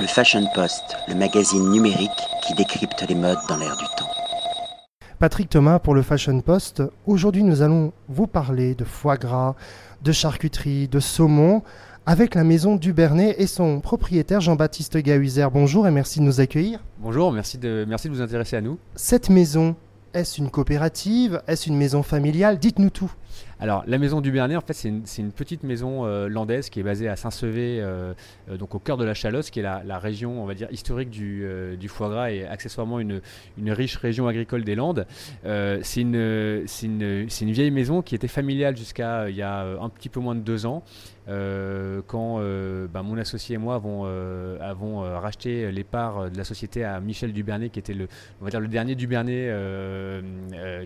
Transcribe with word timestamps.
Le 0.00 0.06
Fashion 0.06 0.46
Post, 0.54 0.96
le 1.08 1.16
magazine 1.16 1.70
numérique 1.70 2.10
qui 2.46 2.54
décrypte 2.54 3.04
les 3.08 3.16
modes 3.16 3.38
dans 3.48 3.56
l'air 3.56 3.76
du 3.76 3.84
temps. 3.96 4.08
Patrick 5.18 5.50
Thomas 5.50 5.80
pour 5.80 5.92
le 5.92 6.02
Fashion 6.02 6.40
Post. 6.40 6.84
Aujourd'hui, 7.04 7.42
nous 7.42 7.62
allons 7.62 7.92
vous 8.08 8.28
parler 8.28 8.76
de 8.76 8.84
foie 8.84 9.16
gras, 9.16 9.56
de 10.04 10.12
charcuterie, 10.12 10.86
de 10.86 11.00
saumon 11.00 11.62
avec 12.06 12.36
la 12.36 12.44
maison 12.44 12.76
Dubernay 12.76 13.34
et 13.38 13.48
son 13.48 13.80
propriétaire 13.80 14.40
Jean-Baptiste 14.40 14.98
Gahuizer. 14.98 15.50
Bonjour 15.50 15.88
et 15.88 15.90
merci 15.90 16.20
de 16.20 16.24
nous 16.24 16.40
accueillir. 16.40 16.78
Bonjour, 16.98 17.32
merci 17.32 17.58
de, 17.58 17.84
merci 17.88 18.08
de 18.08 18.14
vous 18.14 18.22
intéresser 18.22 18.54
à 18.54 18.60
nous. 18.60 18.78
Cette 18.94 19.30
maison, 19.30 19.74
est-ce 20.14 20.40
une 20.40 20.50
coopérative? 20.50 21.42
Est-ce 21.48 21.68
une 21.68 21.76
maison 21.76 22.04
familiale? 22.04 22.58
Dites-nous 22.58 22.90
tout. 22.90 23.10
Alors, 23.60 23.82
la 23.88 23.98
maison 23.98 24.20
du 24.20 24.30
Bernet, 24.30 24.56
en 24.56 24.60
fait, 24.60 24.72
c'est 24.72 24.88
une, 24.88 25.32
petite 25.32 25.64
maison 25.64 26.06
euh, 26.06 26.28
landaise 26.28 26.70
qui 26.70 26.78
est 26.78 26.84
basée 26.84 27.08
à 27.08 27.16
Saint-Sevé, 27.16 27.80
euh, 27.80 28.14
euh, 28.48 28.56
donc 28.56 28.74
au 28.74 28.78
cœur 28.78 28.96
de 28.96 29.04
la 29.04 29.14
Chalosse, 29.14 29.50
qui 29.50 29.58
est 29.58 29.62
la, 29.62 29.98
région, 29.98 30.42
on 30.42 30.46
va 30.46 30.54
dire, 30.54 30.68
historique 30.70 31.10
du, 31.10 31.88
foie 31.88 32.08
gras 32.08 32.30
et 32.30 32.46
accessoirement 32.46 33.00
une, 33.00 33.20
riche 33.66 33.96
région 33.96 34.28
agricole 34.28 34.62
des 34.62 34.76
Landes. 34.76 35.06
c'est 35.44 36.00
une, 36.00 36.64
vieille 37.52 37.70
maison 37.70 38.02
qui 38.02 38.14
était 38.14 38.28
familiale 38.28 38.76
jusqu'à 38.76 39.28
il 39.28 39.36
y 39.36 39.42
a 39.42 39.64
un 39.80 39.88
petit 39.88 40.08
peu 40.08 40.20
moins 40.20 40.36
de 40.36 40.40
deux 40.40 40.66
ans. 40.66 40.84
quand 41.26 42.38
ben, 42.38 43.02
mon 43.02 43.18
associé 43.18 43.56
et 43.56 43.58
moi 43.58 43.74
avons, 43.74 45.00
racheté 45.20 45.72
les 45.72 45.84
parts 45.84 46.30
de 46.30 46.38
la 46.38 46.44
société 46.44 46.84
à 46.84 47.00
Michel 47.00 47.32
Dubernet, 47.32 47.70
qui 47.70 47.80
était 47.80 47.94
le, 47.94 48.06
on 48.40 48.44
va 48.44 48.50
dire, 48.50 48.60
le 48.60 48.68
dernier 48.68 48.94
Dubernet 48.94 49.52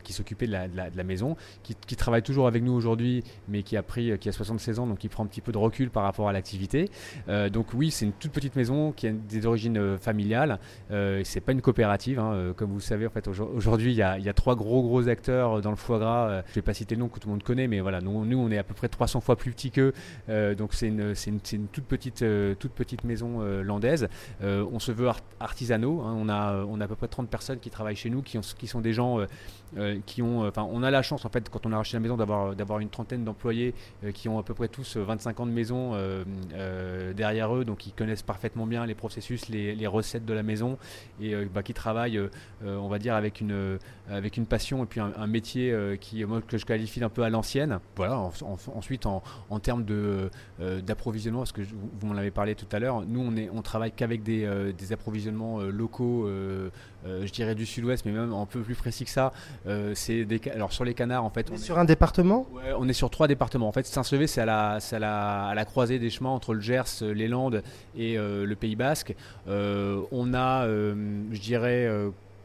qui 0.03 0.15
s'occupait 0.15 0.47
de, 0.47 0.53
la, 0.53 1.05
maison, 1.05 1.37
qui 1.63 1.97
travaille 1.97 2.23
toujours 2.23 2.42
avec 2.47 2.63
nous 2.63 2.73
aujourd'hui, 2.73 3.25
mais 3.49 3.63
qui 3.63 3.77
a 3.77 3.83
pris, 3.83 4.19
qui 4.19 4.29
a 4.29 4.33
76 4.33 4.79
ans, 4.79 4.87
donc 4.87 4.99
qui 4.99 5.09
prend 5.09 5.25
un 5.25 5.27
petit 5.27 5.41
peu 5.41 5.53
de 5.53 5.59
recul 5.59 5.91
par 5.91 6.03
rapport 6.03 6.29
à 6.29 6.33
l'activité. 6.33 6.91
Euh, 7.29 7.49
donc 7.49 7.75
oui, 7.75 7.91
c'est 7.91 8.05
une 8.05 8.13
toute 8.13 8.33
petite 8.33 8.57
maison 8.57 8.93
qui 8.93 9.07
a 9.07 9.13
des 9.13 9.47
origines 9.47 9.79
euh, 9.79 9.99
familiales. 9.99 10.59
Euh, 10.91 11.23
c'est 11.25 11.41
pas 11.41 11.53
une 11.53 11.63
coopérative, 11.63 12.19
hein. 12.19 12.33
euh, 12.33 12.53
comme 12.53 12.71
vous 12.71 12.81
savez. 12.81 13.07
En 13.07 13.11
fait, 13.11 13.29
aujourd'hui, 13.29 13.93
il 13.93 13.97
y, 13.97 14.03
a 14.03 14.33
trois 14.33 14.57
gros 14.57 14.83
gros 14.83 15.09
acteurs 15.09 15.61
dans 15.61 15.71
le 15.71 15.77
foie 15.77 15.99
gras. 15.99 16.43
je 16.49 16.55
vais 16.55 16.63
pas 16.63 16.75
citer 16.75 16.95
le 16.95 17.01
nom 17.01 17.09
que 17.09 17.19
tout 17.19 17.29
le 17.29 17.33
monde 17.33 17.43
connaît, 17.43 17.69
mais 17.69 17.81
voilà, 17.81 18.01
nous, 18.01 18.25
nous 18.25 18.39
on 18.39 18.51
est 18.51 18.59
à 18.59 18.65
peu 18.65 18.75
près 18.75 18.89
300 18.89 19.21
fois 19.21 19.37
plus 19.37 19.53
petit 19.53 19.71
qu'eux. 19.71 19.93
donc 20.57 20.75
c'est 20.75 20.89
une, 20.89 21.15
une, 21.27 21.41
une, 21.53 21.67
toute 21.69 21.85
petite 21.85 22.25
toute 22.59 22.73
petite 22.73 23.05
maison 23.05 23.41
landaise. 23.63 24.09
on 24.43 24.79
se 24.79 24.93
veut 24.93 25.09
artisanaux. 25.41 26.01
Hein. 26.03 26.17
on 26.19 26.29
a 26.29 26.65
on 26.65 26.81
a 26.81 26.85
à 26.85 26.89
peu 26.89 26.97
près 26.97 27.09
30 27.09 27.29
personnes 27.29 27.59
qui 27.59 27.71
travaillent 27.71 27.97
chez 27.97 28.11
nous, 28.11 28.23
qui, 28.23 28.39
ont, 28.39 28.43
qui 28.59 28.67
sont 28.67 28.81
des 28.81 28.93
gens 28.93 29.19
qui 30.07 30.23
ont. 30.23 30.47
Enfin, 30.47 30.67
on 30.71 30.83
a 30.83 30.91
la 30.91 31.03
chance 31.03 31.25
en 31.25 31.29
fait 31.29 31.49
quand 31.49 31.67
on 31.67 31.73
a 31.73 31.77
racheté 31.77 31.97
la 31.97 32.01
maison 32.01 32.17
d'avoir 32.23 32.53
euh, 32.53 32.55
d'avoir 32.55 32.79
une 32.79 32.89
trentaine 32.89 33.25
d'employés 33.25 33.75
euh, 34.05 34.13
qui 34.13 34.29
ont 34.29 34.39
à 34.39 34.43
peu 34.43 34.55
près 34.55 34.69
tous 34.69 34.97
25 34.97 35.39
euh, 35.39 35.43
ans 35.43 35.47
de 35.47 35.53
maison 35.53 35.93
derrière 37.15 37.55
eux, 37.55 37.65
donc 37.65 37.87
ils 37.87 37.93
connaissent 37.93 38.23
parfaitement 38.23 38.67
bien 38.67 38.87
les 38.87 38.95
processus, 38.95 39.49
les, 39.49 39.87
recettes 39.87 40.25
de 40.25 40.33
la 40.33 40.43
maison 40.43 40.79
et 41.21 41.35
bah, 41.47 41.63
qui 41.63 41.75
travaillent, 41.75 42.21
on 42.65 42.89
va 42.89 42.99
dire, 42.99 43.15
avec 43.15 43.41
une, 43.41 43.79
avec 44.09 44.37
une 44.37 44.47
passion 44.47 44.85
et 44.85 44.87
puis 44.87 45.01
un, 45.01 45.27
métier 45.27 45.75
qui, 46.01 46.25
moi, 46.25 46.41
que 46.41 46.57
je 46.57 46.65
qualifie 46.65 47.01
d'un 47.01 47.09
peu 47.09 47.23
à 47.23 47.31
l'ancienne. 47.31 47.81
Voilà, 47.97 48.17
ensuite, 48.75 49.07
en, 49.07 49.23
en 49.51 49.59
termes 49.59 49.85
d'approvisionnement, 50.59 51.41
parce 51.41 51.53
que 51.53 51.63
vous 51.63 52.07
m'en 52.07 52.17
avez 52.17 52.31
parlé 52.31 52.55
tout 52.55 52.67
à 52.73 52.79
l'heure, 52.79 53.03
nous, 53.03 53.21
on, 53.21 53.37
est, 53.37 53.51
on 53.51 53.63
travaille 53.63 53.93
qu'avec 53.93 54.23
des, 54.23 54.73
des, 54.77 54.93
approvisionnements 54.93 55.61
locaux, 55.61 56.29
je 57.05 57.33
dirais 57.33 57.55
du 57.55 57.67
sud-ouest, 57.67 58.05
mais 58.07 58.13
même 58.13 58.33
un 58.33 58.47
peu 58.47 58.61
plus 58.61 58.77
précis 58.77 59.05
que 59.05 59.11
ça. 59.11 59.33
c'est 59.95 60.25
des, 60.25 60.41
alors 60.51 60.73
sur 60.73 60.85
les 60.85 60.95
canards, 60.95 61.25
en 61.25 61.31
fait. 61.31 61.51
On, 61.51 61.55
est 61.55 61.59
sur 61.59 61.79
un 61.79 61.85
département 61.85 62.12
on 62.19 62.89
est 62.89 62.93
sur 62.93 63.11
trois 63.11 63.29
départements. 63.29 63.69
En 63.69 63.73
fait, 63.73 63.87
Saint-Sevé, 63.87 64.27
c'est 64.27 64.41
à 64.41 64.47
la, 64.47 64.79
à, 64.93 65.55
la, 65.55 65.65
croisée 65.65 65.99
des 65.99 66.11
chemins 66.11 66.31
entre 66.31 66.55
le 66.55 66.61
Gers, 66.61 67.03
les 67.03 67.29
Landes 67.29 67.63
et 67.97 68.19
euh, 68.19 68.45
le 68.45 68.57
Pays 68.57 68.77
Basque. 68.77 69.15
Euh, 69.49 70.03
on 70.13 70.35
a, 70.35 70.67
euh, 70.67 70.95
je 71.31 71.41
dirais, 71.41 71.89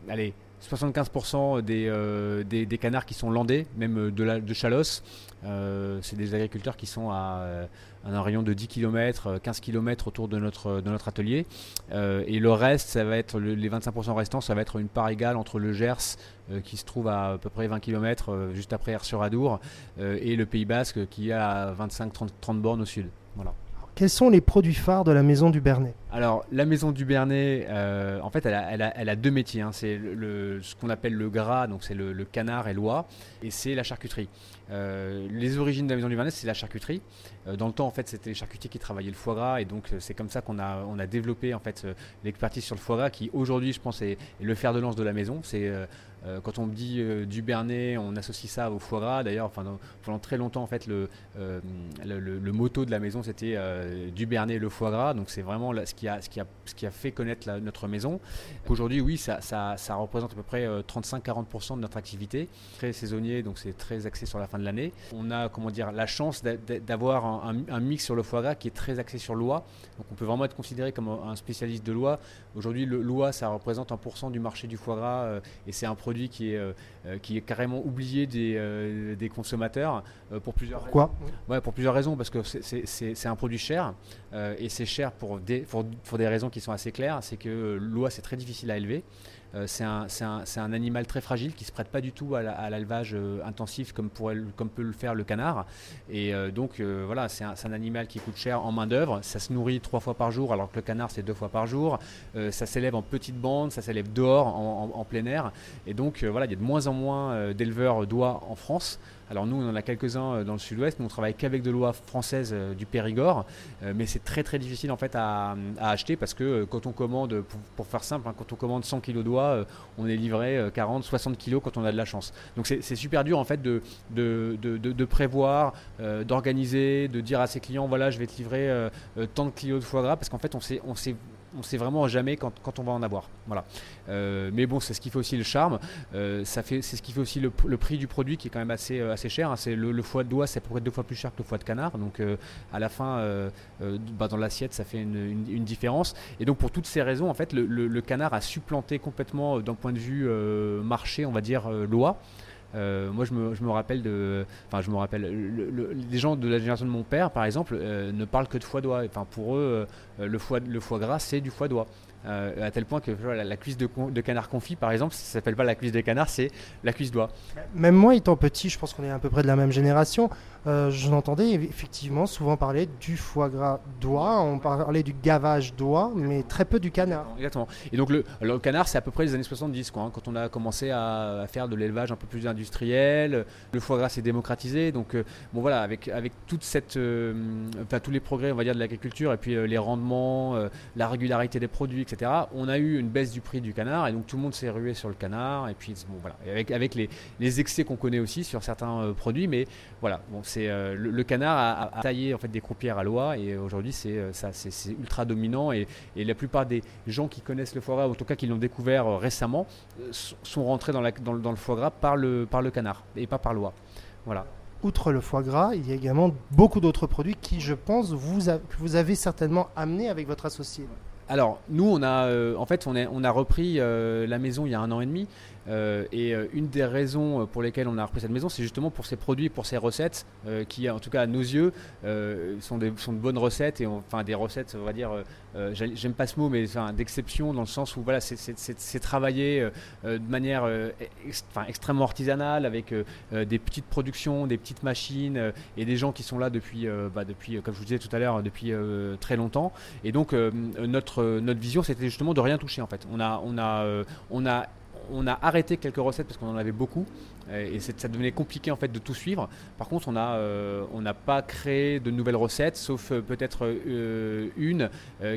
allez, 0.10 0.34
75% 0.62 1.62
des, 1.62 2.66
des, 2.66 2.78
canards 2.78 3.06
qui 3.06 3.14
sont 3.14 3.30
landais, 3.30 3.68
même 3.78 4.12
de, 4.12 4.24
la, 4.24 4.40
de 4.40 4.54
Chalosse. 4.54 5.04
c'est 5.44 6.16
des 6.16 6.34
agriculteurs 6.34 6.78
qui 6.78 6.88
sont 6.88 7.10
à, 7.12 7.68
un 8.06 8.22
rayon 8.22 8.42
de 8.42 8.54
10 8.54 8.68
km, 8.68 9.40
15 9.40 9.60
km 9.60 10.08
autour 10.08 10.28
de 10.28 10.40
notre, 10.40 11.08
atelier. 11.08 11.46
et 11.92 12.40
le 12.40 12.52
reste, 12.52 12.90
ça 12.90 13.04
va 13.04 13.18
être 13.18 13.40
les 13.40 13.70
25% 13.70 14.14
restants, 14.14 14.42
ça 14.42 14.56
va 14.56 14.62
être 14.62 14.78
une 14.78 14.88
part 14.88 15.10
égale 15.10 15.38
entre 15.38 15.60
le 15.60 15.74
Gers, 15.74 16.18
euh, 16.52 16.62
qui 16.62 16.78
se 16.78 16.86
trouve 16.86 17.10
à 17.10 17.32
à 17.34 17.38
peu 17.38 17.50
près 17.50 17.68
20 17.68 17.82
km 17.82 18.30
euh, 18.32 18.54
juste 18.54 18.72
après 18.72 18.94
Air-sur-Adour, 18.94 19.60
euh, 20.00 20.18
et 20.22 20.38
le 20.38 20.46
Pays 20.46 20.64
Basque 20.64 21.06
qui 21.10 21.30
est 21.30 21.34
à 21.34 21.74
25-30 21.78 22.62
bornes 22.62 22.82
au 22.82 22.86
sud. 22.86 23.10
Voilà. 23.36 23.54
Quels 23.98 24.12
sont 24.12 24.30
les 24.30 24.42
produits 24.42 24.76
phares 24.76 25.04
de 25.06 25.12
la 25.12 25.24
maison 25.24 25.50
du 25.50 25.60
Bernet 25.60 25.96
Alors, 26.12 26.46
la 26.52 26.66
maison 26.66 26.92
du 26.92 27.04
Bernet, 27.04 27.68
en 28.22 28.30
fait, 28.30 28.46
elle 28.46 29.10
a, 29.10 29.16
deux 29.16 29.32
métiers. 29.32 29.62
Hein. 29.62 29.72
C'est 29.72 29.98
ce 29.98 30.76
qu'on 30.76 30.92
appelle 30.92 31.16
le 31.16 31.32
gras, 31.32 31.66
donc 31.66 31.84
c'est 31.84 31.96
le, 31.96 32.14
canard 32.24 32.68
et 32.68 32.76
l'oie, 32.76 33.08
et 33.42 33.50
c'est 33.50 33.74
la 33.74 33.82
charcuterie. 33.82 34.30
les 34.70 35.58
origines 35.58 35.88
de 35.88 35.94
la 35.94 35.96
maison 35.96 36.10
du 36.10 36.16
Bernet, 36.16 36.30
c'est 36.30 36.46
la 36.46 36.54
charcuterie. 36.54 37.02
dans 37.58 37.66
le 37.66 37.74
temps, 37.74 37.88
en 37.88 37.92
fait, 37.92 38.08
c'était 38.08 38.30
les 38.30 38.36
charcutiers 38.36 38.70
qui 38.70 38.78
travaillaient 38.78 39.10
le 39.10 39.16
foie 39.16 39.34
gras, 39.34 39.62
et 39.62 39.66
donc 39.66 39.90
c'est 39.98 40.14
comme 40.14 40.30
ça 40.30 40.42
qu'on 40.42 40.60
a, 40.60 41.08
développé 41.08 41.56
en 41.56 41.60
fait 41.60 41.88
l'expertise 42.24 42.66
sur 42.66 42.76
le 42.76 42.82
foie 42.82 42.98
gras, 42.98 43.10
qui 43.10 43.32
aujourd'hui, 43.34 43.74
je 43.74 43.82
pense, 43.82 44.04
est, 44.04 44.20
le 44.40 44.54
fer 44.54 44.76
de 44.76 44.80
lance 44.80 44.96
de 44.96 45.04
la 45.04 45.14
maison. 45.14 45.42
Euh, 46.28 46.42
quand 46.42 46.60
on 46.60 46.68
dit 46.68 46.98
euh, 47.00 47.26
du 47.26 47.42
Bernet, 47.42 47.98
on 47.98 48.16
associe 48.16 48.52
ça 48.52 48.72
au 48.72 48.80
foie 48.80 49.00
gras. 49.00 49.24
D'ailleurs, 49.24 49.50
pendant 49.50 49.80
très 50.20 50.38
longtemps, 50.38 50.64
en 50.64 50.68
fait, 50.68 50.88
le, 50.88 51.10
euh, 51.40 51.60
le, 52.06 52.52
motto 52.52 52.86
de 52.86 52.92
la 52.92 53.00
maison, 53.00 53.24
c'était 53.24 53.58
du 54.12 54.26
Bernet, 54.26 54.60
le 54.60 54.70
foie 54.70 54.92
gras. 54.92 55.14
Donc, 55.14 55.30
c'est 55.30 55.42
vraiment 55.42 55.74
ce, 55.86 55.94
qui 55.94 56.08
a, 56.08 56.22
ce, 56.22 56.30
qui 56.30 56.40
a, 56.40 56.46
ce 56.66 56.76
qui 56.76 56.86
a 56.86 56.92
fait 56.92 57.12
connaître 57.12 57.50
notre 57.60 57.88
maison. 57.88 58.20
Aujourd'hui, 58.68 59.02
oui, 59.02 59.18
ça, 59.18 59.42
ça, 59.42 59.96
représente 59.96 60.34
à 60.34 60.36
peu 60.36 60.44
près 60.44 60.68
35-40% 60.68 61.76
de 61.76 61.82
notre 61.82 61.98
activité. 61.98 62.50
Très 62.78 62.94
saisonnier, 62.94 63.44
donc 63.44 63.58
c'est 63.58 63.78
très 63.78 64.06
axé 64.06 64.26
sur 64.26 64.40
la 64.40 64.48
fin 64.48 64.58
de 64.58 64.64
l'année. 64.64 64.92
On 65.14 65.32
a, 65.32 65.50
comment 65.50 65.72
dire, 65.72 65.92
la 65.92 66.06
chance 66.06 66.44
d'avoir 66.44 67.46
un, 67.46 67.80
mix 67.80 68.04
sur 68.04 68.16
le 68.16 68.24
foie 68.24 68.42
gras 68.42 68.56
qui 68.56 68.68
est 68.68 68.72
très 68.72 69.00
axé 69.00 69.18
sur 69.18 69.36
l'oie. 69.36 69.66
Donc, 69.98 70.08
on 70.12 70.16
peut 70.16 70.26
vraiment 70.26 70.46
être 70.46 70.56
considéré 70.56 70.92
comme 70.92 71.10
un 71.10 71.36
spécialiste 71.36 71.86
de 71.86 71.92
l'oie. 71.92 72.20
Aujourd'hui, 72.56 72.86
l'oie, 72.86 73.32
ça 73.32 73.50
représente 73.50 73.92
1% 73.92 74.32
du 74.32 74.40
marché 74.40 74.68
du 74.68 74.78
foie 74.78 74.96
gras 74.96 75.40
et 75.68 75.72
c'est 75.72 75.86
un 75.86 75.96
produit 75.96 76.17
qui 76.26 76.54
est, 76.54 76.58
euh, 76.58 76.74
euh, 77.06 77.18
qui 77.20 77.38
est 77.38 77.42
carrément 77.42 77.82
oublié 77.86 78.26
des, 78.26 78.56
euh, 78.58 79.16
des 79.16 79.30
consommateurs 79.30 80.04
pour 80.44 80.54
plusieurs 80.54 80.82
Pourquoi 80.82 81.14
ouais, 81.48 81.62
Pour 81.62 81.74
plusieurs 81.74 81.94
raisons, 81.94 82.18
parce 82.18 82.30
que 82.30 82.40
c'est 82.44 83.28
un 83.28 83.36
produit 83.36 83.58
cher 83.58 83.94
et 84.34 84.70
c'est 84.70 84.86
cher 84.86 85.12
pour 85.12 85.40
des, 85.40 85.60
pour, 85.60 85.86
pour, 86.04 86.18
des 86.18 86.28
raisons 86.28 86.50
qui 86.50 86.60
sont 86.60 86.72
assez 86.72 86.92
claires. 86.92 87.20
C'est 87.22 87.38
que 87.38 87.78
l'oie, 87.80 88.10
c'est 88.10 88.22
très 88.22 88.36
difficile 88.36 88.72
à 88.72 88.78
élever. 88.78 89.04
Euh, 89.56 89.66
c'est 89.68 90.60
un, 90.60 90.74
animal 90.74 91.08
très 91.08 91.22
fragile 91.22 91.54
qui 91.54 91.64
ne 91.64 91.68
se 91.68 91.72
prête 91.72 91.88
pas 91.88 92.02
du 92.02 92.12
tout 92.12 92.36
à 92.36 92.70
l'élevage 92.70 93.14
euh, 93.14 93.40
intensif 93.46 93.94
comme, 93.94 94.10
comme 94.56 94.70
peut 94.70 94.82
le 94.82 94.92
faire 94.92 95.16
le 95.16 95.24
canard. 95.24 95.66
Et 96.10 96.34
euh, 96.34 96.52
donc 96.52 96.82
voilà, 96.82 97.30
c'est 97.30 97.44
un, 97.44 97.72
animal 97.72 98.08
qui 98.08 98.20
coûte 98.20 98.36
cher 98.38 98.66
en 98.66 98.72
main 98.72 98.88
d'œuvre. 98.88 99.20
Ça 99.22 99.40
se 99.40 99.54
nourrit 99.54 99.80
trois 99.80 100.00
fois 100.00 100.14
par 100.14 100.32
jour 100.32 100.54
alors 100.54 100.70
que 100.72 100.76
le 100.78 100.82
canard 100.82 101.12
c'est 101.12 101.24
deux 101.24 101.34
fois 101.34 101.50
par 101.50 101.68
jour. 101.68 102.00
ça 102.52 102.66
s'élève 102.66 102.96
en 102.96 103.02
petites 103.02 103.40
bandes, 103.40 103.72
ça 103.72 103.82
s'élève 103.82 104.12
dehors 104.12 104.48
en, 104.48 105.06
plein 105.06 105.26
air. 105.26 105.52
Et 105.86 105.94
donc 105.98 106.24
voilà, 106.24 106.46
il 106.46 106.52
y 106.52 106.56
a 106.56 106.58
de 106.58 106.64
moins 106.64 106.88
en 106.88 106.94
moins 106.94 107.54
d'éleveurs 107.54 108.08
d'oies 108.08 108.42
en 108.48 108.56
France. 108.56 109.00
Alors 109.30 109.46
nous, 109.46 109.58
on 109.58 109.70
en 109.70 109.76
a 109.76 109.82
quelques-uns 109.82 110.36
euh, 110.36 110.44
dans 110.44 110.54
le 110.54 110.60
sud-ouest, 110.60 111.00
mais 111.00 111.06
on 111.06 111.10
travaille 111.10 111.34
qu'avec 111.34 111.62
de 111.62 111.72
l'oie 111.72 111.94
française 111.94 112.52
euh, 112.54 112.74
du 112.74 112.86
Périgord. 112.86 113.46
Euh, 113.84 113.94
mais 113.96 114.06
c'est 114.06 114.24
très 114.24 114.44
très 114.44 114.58
difficile 114.58 114.92
en 114.92 114.98
fait 114.98 115.16
à, 115.16 115.56
acheter 115.80 116.16
parce 116.16 116.34
que 116.34 116.64
quand 116.64 116.86
on 116.86 116.92
commande, 116.92 117.44
pour, 117.76 117.86
faire 117.88 118.04
simple, 118.04 118.28
hein, 118.28 118.34
quand 118.38 118.54
on 118.54 118.56
commande 118.56 118.86
100 118.86 119.02
kg 119.02 119.24
d'oie, 119.24 119.66
on 119.98 120.08
est 120.08 120.16
livré 120.16 120.70
40, 120.74 121.04
60 121.04 121.38
kg 121.38 121.60
quand 121.60 121.78
on 121.78 121.84
a 121.84 121.92
de 121.92 121.98
la 121.98 122.06
chance. 122.06 122.34
Donc 122.56 122.68
c'est 122.68 122.96
super 122.96 123.24
dur 123.24 123.40
en 123.40 123.44
fait 123.44 123.62
de, 123.62 123.82
de, 124.12 125.06
prévoir, 125.06 125.74
d'organiser, 126.26 127.08
de 127.08 127.22
dire 127.22 127.40
à 127.40 127.48
ses 127.48 127.60
clients 127.60 127.88
voilà, 127.88 128.10
je 128.10 128.20
vais 128.20 128.28
te 128.28 128.38
livrer 128.38 128.90
tant 129.34 129.46
de 129.46 129.52
kilos 129.52 129.80
de 129.80 129.86
foie 129.86 130.02
gras 130.02 130.16
parce 130.16 130.30
qu'en 130.30 130.38
fait 130.38 130.56
on 130.56 130.60
sait, 130.60 130.82
on 130.86 130.96
sait 130.96 131.16
on 131.58 131.64
sait 131.64 131.78
vraiment 131.78 132.08
jamais 132.08 132.38
quand, 132.38 132.80
on 132.80 132.84
va 132.84 132.92
en 132.92 133.04
avoir. 133.04 133.30
Voilà. 133.46 133.66
Euh, 134.10 134.52
mais 134.54 134.66
bon, 134.66 134.80
c'est 134.80 134.94
ce 134.94 135.02
qui 135.02 135.10
fait 135.10 135.18
aussi 135.18 135.38
le 135.38 135.44
charme. 135.44 135.80
Euh, 136.14 136.44
c'est 136.46 136.82
ce 136.82 137.02
qui 137.02 137.12
fait 137.12 137.20
aussi 137.20 137.40
le, 137.40 137.50
prix 137.78 137.98
du 137.98 138.08
produit 138.08 138.38
qui 138.38 138.48
est 138.48 138.52
quand 138.52 138.60
même 138.60 138.72
assez, 138.72 139.00
euh, 139.00 139.16
cher. 139.16 139.52
Hein. 139.52 139.56
Le, 139.68 140.02
foie 140.02 140.24
de 140.24 140.30
doigt, 140.30 140.48
c'est 140.48 140.64
à 140.64 140.68
peu 140.68 140.80
deux 140.80 140.92
fois 140.92 141.04
plus 141.04 141.16
cher 141.16 141.32
que 141.32 141.38
le 141.40 141.44
foie 141.44 141.58
de 141.58 141.64
canard. 141.64 141.98
Donc 141.98 142.22
à 142.74 142.80
la 142.80 142.90
fin, 142.90 143.50
bah, 143.80 144.28
dans 144.28 144.38
l'assiette, 144.38 144.74
ça 144.74 144.84
fait 144.84 145.02
une, 145.02 145.64
différence. 145.64 146.16
Et 146.40 146.46
donc 146.46 146.58
pour 146.58 146.72
toutes 146.72 146.88
ces 146.88 147.02
raisons, 147.02 147.30
en 147.30 147.34
fait, 147.34 147.54
le, 147.54 148.02
canard 148.02 148.34
a 148.34 148.42
supplanté 148.42 149.00
complètement 149.00 149.60
d'un 149.60 149.74
point 149.74 149.92
de 149.92 150.00
vue 150.00 150.28
marché, 150.84 151.26
on 151.26 151.32
va 151.32 151.42
dire, 151.42 151.70
loi. 151.70 152.20
Euh, 152.78 153.12
moi, 153.12 153.26
je 153.26 153.34
me, 153.34 153.56
je 153.56 153.64
me, 153.64 153.72
rappelle 153.72 154.02
de. 154.02 154.46
Enfin, 154.68 154.82
je 154.82 154.90
me 154.90 154.96
rappelle. 154.96 155.24
les 156.12 156.18
gens 156.18 156.36
de 156.36 156.48
la 156.48 156.60
génération 156.60 156.86
de 156.86 156.92
mon 156.92 157.04
père, 157.04 157.32
par 157.32 157.46
exemple, 157.46 157.78
euh, 157.80 158.12
ne 158.12 158.26
parlent 158.26 158.48
que 158.48 158.58
de 158.58 158.64
foie 158.64 158.82
d'oie. 158.82 159.02
Enfin, 159.06 159.26
pour 159.30 159.56
eux, 159.56 159.88
euh, 160.20 160.28
le, 160.28 160.38
foie, 160.38 160.60
le 160.60 160.80
foie 160.80 161.00
gras, 161.00 161.20
c'est 161.20 161.42
du 161.42 161.50
foie 161.50 161.68
d'oie. 161.68 161.88
à 162.26 162.72
tel 162.72 162.86
point 162.86 163.00
que 163.00 163.12
la, 163.12 163.58
cuisse 163.58 163.78
de, 163.78 164.22
canard 164.22 164.50
confit, 164.50 164.76
par 164.76 164.92
exemple, 164.92 165.14
ça 165.14 165.24
s'appelle 165.24 165.56
pas 165.56 165.64
la 165.64 165.76
cuisse 165.76 165.92
de 165.92 166.02
canard, 166.02 166.30
c'est 166.30 166.52
la 166.84 166.94
cuisse 166.94 167.12
d'oie. 167.12 167.30
Même 167.74 167.96
moi, 167.96 168.16
étant 168.16 168.36
petit, 168.36 168.70
je 168.70 168.78
pense 168.78 168.94
qu'on 168.94 169.04
est 169.04 169.10
à 169.10 169.20
peu 169.20 169.30
près 169.30 169.42
de 169.42 169.48
la 169.48 169.56
même 169.56 169.72
génération, 169.72 170.30
je 170.66 171.10
l'entendais 171.10 171.52
effectivement 171.52 172.26
souvent 172.26 172.58
parler 172.58 172.88
du 173.00 173.18
foie 173.18 173.50
gras 173.50 173.80
d'oie, 174.02 174.42
on 174.42 174.60
parlait 174.60 175.04
du 175.04 175.14
gavage 175.14 175.76
d'oie, 175.76 176.12
mais 176.16 176.44
très 176.44 176.66
peu 176.66 176.80
du 176.80 176.92
canard. 176.92 177.28
Exactement. 177.38 177.68
Et 177.92 177.98
donc 177.98 178.10
le, 178.10 178.24
le 178.42 178.60
canard, 178.60 178.88
c'est 178.88 178.98
à 178.98 179.02
peu 179.02 179.12
près 179.12 179.26
les 179.26 179.34
années 179.34 179.44
70, 179.44 179.92
quoi, 179.92 180.04
hein, 180.04 180.12
quand 180.14 180.28
on 180.28 180.36
a 180.36 180.50
commencé 180.50 180.90
à, 180.92 181.46
faire 181.48 181.68
de 181.68 181.76
l'élevage 181.76 182.12
un 182.12 182.16
peu 182.16 182.28
plus 182.28 182.48
industriel. 182.48 183.46
Le 183.72 183.80
foie 183.80 183.98
gras 183.98 184.10
s'est 184.10 184.22
démocratisé. 184.22 184.92
Donc, 184.92 185.16
euh, 185.16 185.24
bon 185.54 185.62
voilà, 185.62 185.82
avec, 185.82 186.08
avec 186.08 186.34
toute 186.48 186.64
cette, 186.64 186.98
euh, 186.98 187.34
enfin, 187.84 188.00
tous 188.00 188.12
les 188.12 188.20
progrès, 188.20 188.52
on 188.52 188.56
va 188.56 188.64
dire, 188.64 188.74
de 188.74 188.80
l'agriculture 188.80 189.34
et 189.34 189.38
puis 189.38 189.56
euh, 189.56 189.66
les 189.66 189.78
rendements, 189.78 190.56
la 190.96 191.08
régularité 191.08 191.60
des 191.60 191.68
produits, 191.68 192.02
etc., 192.02 192.32
on 192.54 192.68
a 192.68 192.78
eu 192.78 193.00
une 193.00 193.10
baisse 193.10 193.32
du 193.32 193.42
prix 193.42 193.62
du 193.62 193.74
canard 193.74 194.08
et 194.08 194.12
donc 194.12 194.28
tout 194.28 194.38
le 194.38 194.42
monde 194.42 194.54
s'est 194.54 194.70
rué 194.70 194.94
sur 194.94 195.10
le 195.10 195.16
canard. 195.16 195.70
Et 195.70 195.74
puis, 195.74 195.94
bon 196.10 196.18
voilà, 196.22 196.36
avec, 196.50 196.72
avec 196.72 196.96
les, 196.96 197.10
les 197.40 197.60
excès 197.60 197.84
qu'on 197.84 197.96
connaît 197.96 198.20
aussi 198.20 198.44
sur 198.44 198.64
certains 198.64 199.14
produits, 199.16 199.48
mais 199.48 199.68
voilà, 200.02 200.22
bon, 200.30 200.42
c'est 200.48 200.68
le, 200.68 201.24
canard 201.24 201.92
a, 201.94 202.02
taillé 202.02 202.34
en 202.34 202.38
fait 202.38 202.48
des 202.48 202.62
croupières 202.62 202.98
à 202.98 203.04
l'oie 203.04 203.38
et 203.38 203.58
aujourd'hui 203.58 203.92
c'est 203.92 204.34
ça, 204.34 204.50
c'est 204.52 204.92
ultra 204.92 205.26
dominant 205.26 205.72
et, 205.72 205.88
et, 206.16 206.24
la 206.24 206.36
plupart 206.36 206.66
des 206.66 206.82
gens 207.06 207.28
qui 207.28 207.42
connaissent 207.42 207.76
le 207.76 207.82
foie 207.82 207.96
gras, 207.96 208.08
en 208.08 208.16
tout 208.16 208.26
cas 208.26 208.36
qui 208.36 208.48
l'ont 208.48 208.58
découvert 208.58 209.20
récemment, 209.20 209.68
sont 210.12 210.66
rentrés 210.66 210.92
dans, 210.92 211.02
la, 211.02 211.12
dans, 211.12 211.36
dans, 211.36 211.52
le 211.52 211.58
foie 211.58 211.76
gras 211.76 211.92
par 211.92 212.16
le, 212.16 212.46
par 212.50 212.62
le 212.62 212.72
canard 212.72 213.04
et 213.16 213.28
pas 213.28 213.38
par 213.38 213.54
l'oie. 213.54 213.74
Voilà. 214.26 214.46
Outre 214.84 215.12
le 215.12 215.22
foie 215.22 215.42
gras, 215.42 215.74
il 215.74 215.88
y 215.88 215.92
a 215.92 215.96
également 215.96 216.32
beaucoup 216.52 216.80
d'autres 216.80 217.08
produits 217.08 217.36
qui, 217.42 217.60
je 217.60 217.74
pense, 217.74 218.12
vous 218.14 218.46
que 218.46 218.78
vous 218.78 218.96
avez 218.96 219.16
certainement 219.16 219.70
amené 219.76 220.08
avec 220.10 220.28
votre 220.28 220.46
associé. 220.46 220.86
Alors, 221.30 221.60
nous, 221.70 221.86
on 221.86 222.02
a, 222.04 222.28
euh, 222.28 222.56
en 222.56 222.66
fait, 222.66 222.88
on, 222.88 222.96
est, 222.96 223.08
on 223.12 223.24
a 223.24 223.32
repris 223.32 223.80
euh, 223.80 224.26
la 224.28 224.38
maison 224.38 224.66
il 224.66 224.72
y 224.72 224.76
a 224.76 224.80
un 224.80 224.92
an 224.92 225.02
et 225.02 225.06
demi. 225.06 225.28
Euh, 225.70 226.06
et 226.12 226.34
euh, 226.34 226.48
une 226.54 226.68
des 226.68 226.86
raisons 226.86 227.42
euh, 227.42 227.46
pour 227.46 227.62
lesquelles 227.62 227.88
on 227.88 227.98
a 227.98 228.06
repris 228.06 228.22
cette 228.22 228.32
maison, 228.32 228.50
c'est 228.50 228.64
justement 228.64 228.90
pour 228.90 229.06
ces 229.06 229.16
produits, 229.16 229.50
pour 229.50 229.66
ces 229.66 229.78
recettes, 229.78 230.26
qui, 230.70 230.90
en 230.90 231.00
tout 231.00 231.10
cas 231.10 231.24
à 231.24 231.28
nos 231.28 231.42
yeux, 231.42 231.74
sont, 232.62 232.78
des, 232.78 232.92
sont 232.98 233.14
de 233.14 233.18
bonnes 233.18 233.38
recettes, 233.38 233.82
et 233.82 233.86
enfin 233.86 234.24
des 234.24 234.34
recettes, 234.34 234.78
on 234.80 234.86
va 234.86 234.94
dire, 234.94 235.12
j'aime 235.74 236.14
pas 236.14 236.28
ce 236.28 236.40
mot, 236.40 236.50
mais 236.50 236.66
d'exception, 236.96 237.54
dans 237.54 237.62
le 237.62 237.68
sens 237.68 237.98
où 237.98 238.02
voilà, 238.02 238.20
c'est 238.22 239.00
travaillé 239.00 239.68
de 240.04 240.30
manière 240.30 240.70
extrêmement 241.68 242.06
artisanale, 242.06 242.66
avec 242.66 242.94
des 243.34 243.60
petites 243.60 243.86
productions, 243.86 244.48
des 244.48 244.58
petites 244.58 244.84
machines, 244.84 245.52
et 245.76 245.86
des 245.86 245.98
gens 245.98 246.12
qui 246.12 246.24
sont 246.24 246.40
là 246.40 246.50
depuis, 246.50 246.88
bah, 247.14 247.26
depuis 247.26 247.62
comme 247.62 247.74
je 247.74 247.80
vous 247.80 247.86
disais 247.86 248.00
tout 248.00 248.14
à 248.16 248.20
l'heure, 248.20 248.42
depuis 248.42 248.72
très 249.20 249.36
longtemps. 249.36 249.74
Et 250.04 250.12
donc, 250.12 250.34
notre, 250.34 251.40
notre 251.40 251.60
vision, 251.60 251.84
c'était 251.84 252.06
justement 252.06 252.34
de 252.34 252.42
rien 252.42 252.58
toucher, 252.58 252.82
en 252.82 252.88
fait. 252.88 253.06
On 253.12 253.20
a, 253.20 253.42
on 253.44 253.58
a, 253.58 254.04
on 254.32 254.46
a 254.46 254.68
on 255.12 255.28
a 255.28 255.38
arrêté 255.42 255.78
quelques 255.78 255.98
recettes 255.98 256.28
parce 256.28 256.38
qu'on 256.38 256.50
en 256.50 256.58
avait 256.58 256.72
beaucoup 256.72 257.06
et 257.52 257.80
ça 257.80 258.08
devenait 258.08 258.32
compliqué 258.32 258.72
en 258.72 258.76
fait 258.76 258.92
de 258.92 259.00
tout 259.00 259.14
suivre. 259.14 259.50
Par 259.78 259.88
contre, 259.88 260.08
on 260.08 260.14
n'a 260.14 260.36
euh, 260.36 261.02
n'a 261.02 261.14
pas 261.14 261.42
créé 261.42 262.00
de 262.00 262.12
nouvelles 262.12 262.36
recettes, 262.36 262.76
sauf 262.76 263.12
euh, 263.12 263.22
peut-être 263.22 263.66
euh, 263.66 264.50
une 264.58 264.90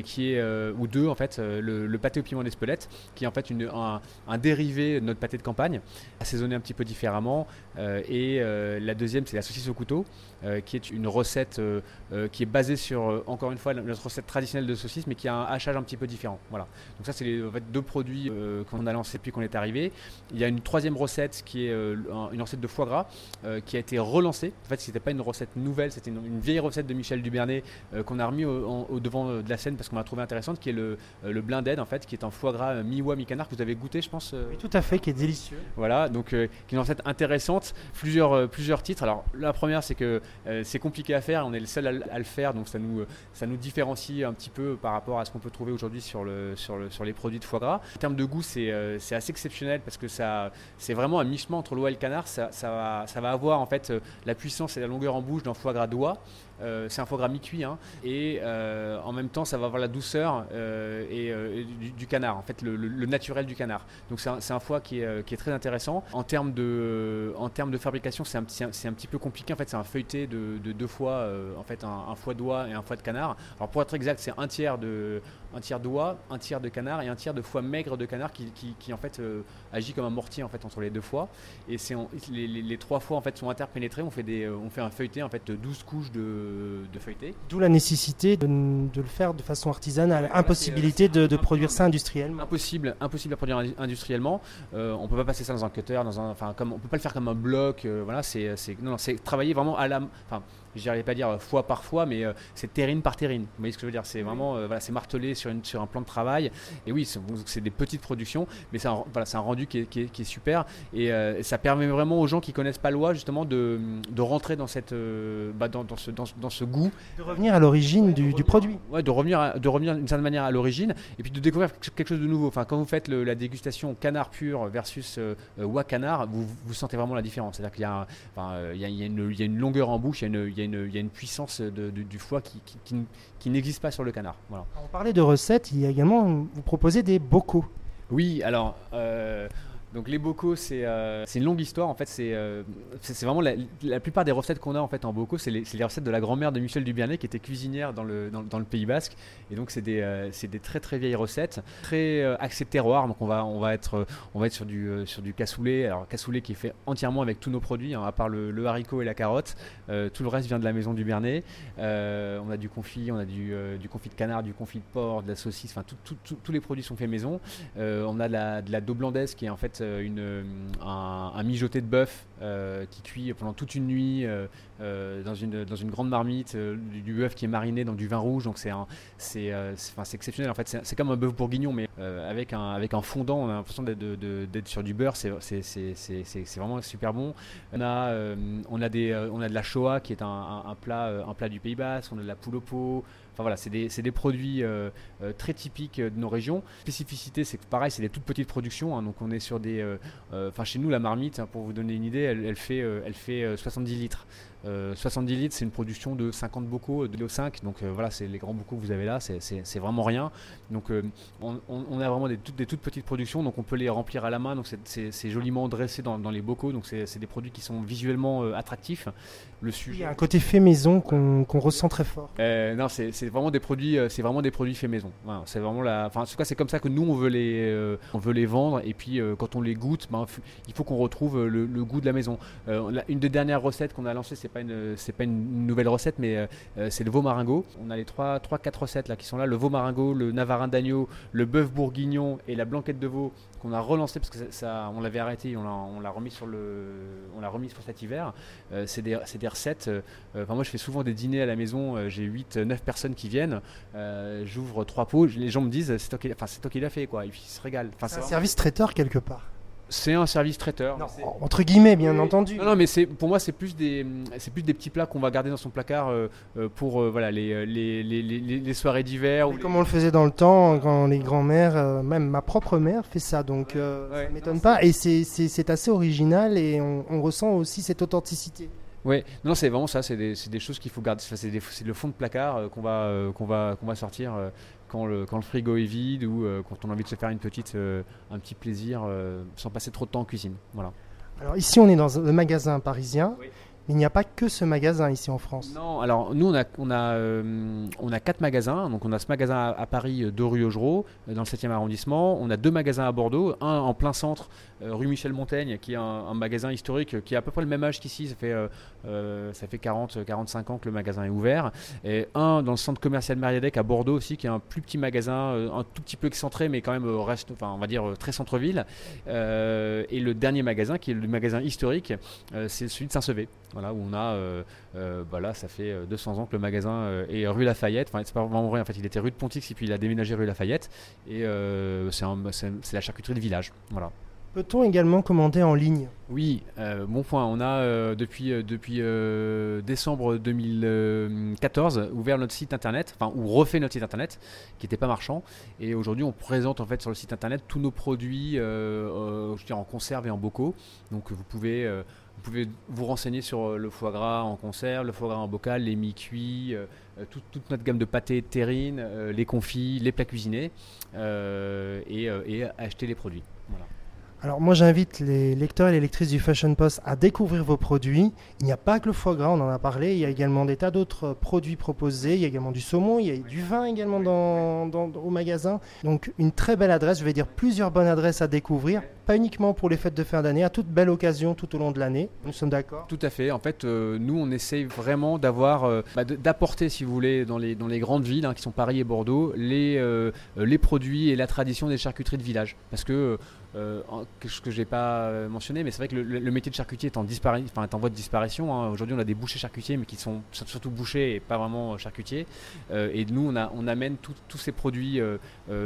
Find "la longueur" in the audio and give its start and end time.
54.81-55.15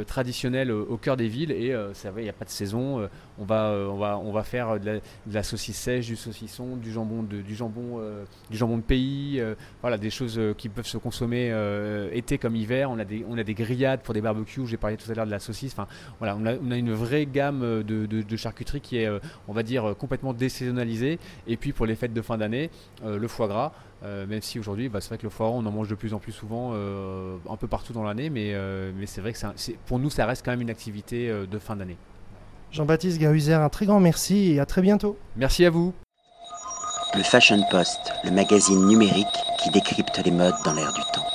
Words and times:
traditionnels 0.07 0.71
au, 0.71 0.97
cœur 0.97 1.17
des 1.17 1.27
villes. 1.27 1.51
Et 1.51 1.67
il 1.67 2.23
n'y 2.23 2.29
a 2.29 2.33
pas 2.33 2.45
de 2.45 2.49
saison. 2.49 3.07
on, 3.37 3.45
va, 3.45 4.43
faire 4.43 4.79
de 4.79 5.01
la, 5.31 5.43
saucisse 5.43 5.77
sèche, 5.77 6.07
du 6.07 6.15
saucisson, 6.15 6.75
du 6.77 6.91
jambon 6.91 7.23
de, 7.23 7.41
du 7.41 7.55
jambon, 7.55 8.01
du 8.49 8.57
jambon 8.57 8.77
de 8.77 8.81
pays. 8.81 9.41
voilà, 9.81 9.97
des 9.97 10.09
choses 10.09 10.39
qui 10.57 10.69
peuvent 10.69 10.87
se 10.87 10.97
consommer 10.97 11.53
été 12.11 12.37
comme 12.37 12.55
hiver. 12.55 12.89
On 12.89 12.99
a, 12.99 13.05
des, 13.43 13.53
grillades 13.53 14.01
pour 14.01 14.13
des 14.13 14.21
barbecues. 14.21 14.65
J'ai 14.65 14.77
parlé 14.77 14.97
tout 14.97 15.09
à 15.11 15.13
l'heure 15.13 15.25
de 15.25 15.31
la 15.31 15.39
saucisse. 15.39 15.73
Enfin, 15.73 15.87
voilà, 16.19 16.35
on 16.37 16.71
a 16.71 16.77
une 16.77 16.93
vraie 16.93 17.25
gamme 17.25 17.74
de, 17.83 18.37
charcuterie 18.37 18.81
qui 18.81 18.97
est, 18.97 19.07
euh, 19.07 19.19
on 19.47 19.53
va 19.53 19.63
dire, 19.63 19.95
complètement 19.97 20.33
désaisonnalisée. 20.33 21.19
Et 21.47 21.57
puis 21.57 21.73
pour 21.73 21.85
les 21.85 21.95
fêtes 21.95 22.13
de 22.13 22.21
fin 22.21 22.37
d'année, 22.37 22.69
euh, 23.03 23.17
le 23.17 23.27
foie 23.27 23.47
gras. 23.47 23.71
Euh, 24.03 24.27
même 24.27 24.41
si 24.41 24.59
aujourd'hui, 24.59 24.89
bah, 24.89 25.01
c'est 25.01 25.09
vrai 25.09 25.17
que 25.17 25.23
le 25.23 25.29
foie 25.29 25.47
gras, 25.47 25.55
on 25.55 25.65
en 25.65 25.71
mange 25.71 25.87
de 25.87 25.95
plus 25.95 26.13
en 26.13 26.19
plus 26.19 26.31
souvent, 26.31 26.73
un 26.73 27.57
peu 27.57 27.67
partout 27.67 27.93
dans 27.93 28.03
l'année, 28.03 28.29
mais, 28.29 28.53
mais 28.95 29.05
c'est 29.05 29.21
vrai 29.21 29.33
que 29.33 29.39
c'est, 29.55 29.77
pour 29.85 29.99
nous, 29.99 30.09
ça 30.09 30.25
reste 30.25 30.43
quand 30.45 30.51
même 30.51 30.61
une 30.61 30.69
activité 30.69 31.31
de 31.49 31.59
fin 31.59 31.75
d'année. 31.75 31.97
Jean-Baptiste 32.71 33.19
Gahuzer, 33.19 33.61
un 33.61 33.69
très 33.69 33.85
grand 33.85 33.99
merci 33.99 34.51
et 34.51 34.59
à 34.59 34.65
très 34.65 34.81
bientôt. 34.81 35.17
Merci 35.37 35.65
à 35.65 35.69
vous. 35.69 35.93
Le 37.15 37.23
Fashion 37.23 37.63
Post, 37.71 38.11
le 38.25 38.31
magazine 38.31 38.85
numérique 38.85 39.27
qui 39.63 39.69
décrypte 39.69 40.21
les 40.25 40.31
modes 40.31 40.55
dans 40.65 40.73
l'air 40.73 40.91
du 40.91 41.01
temps. 41.13 41.34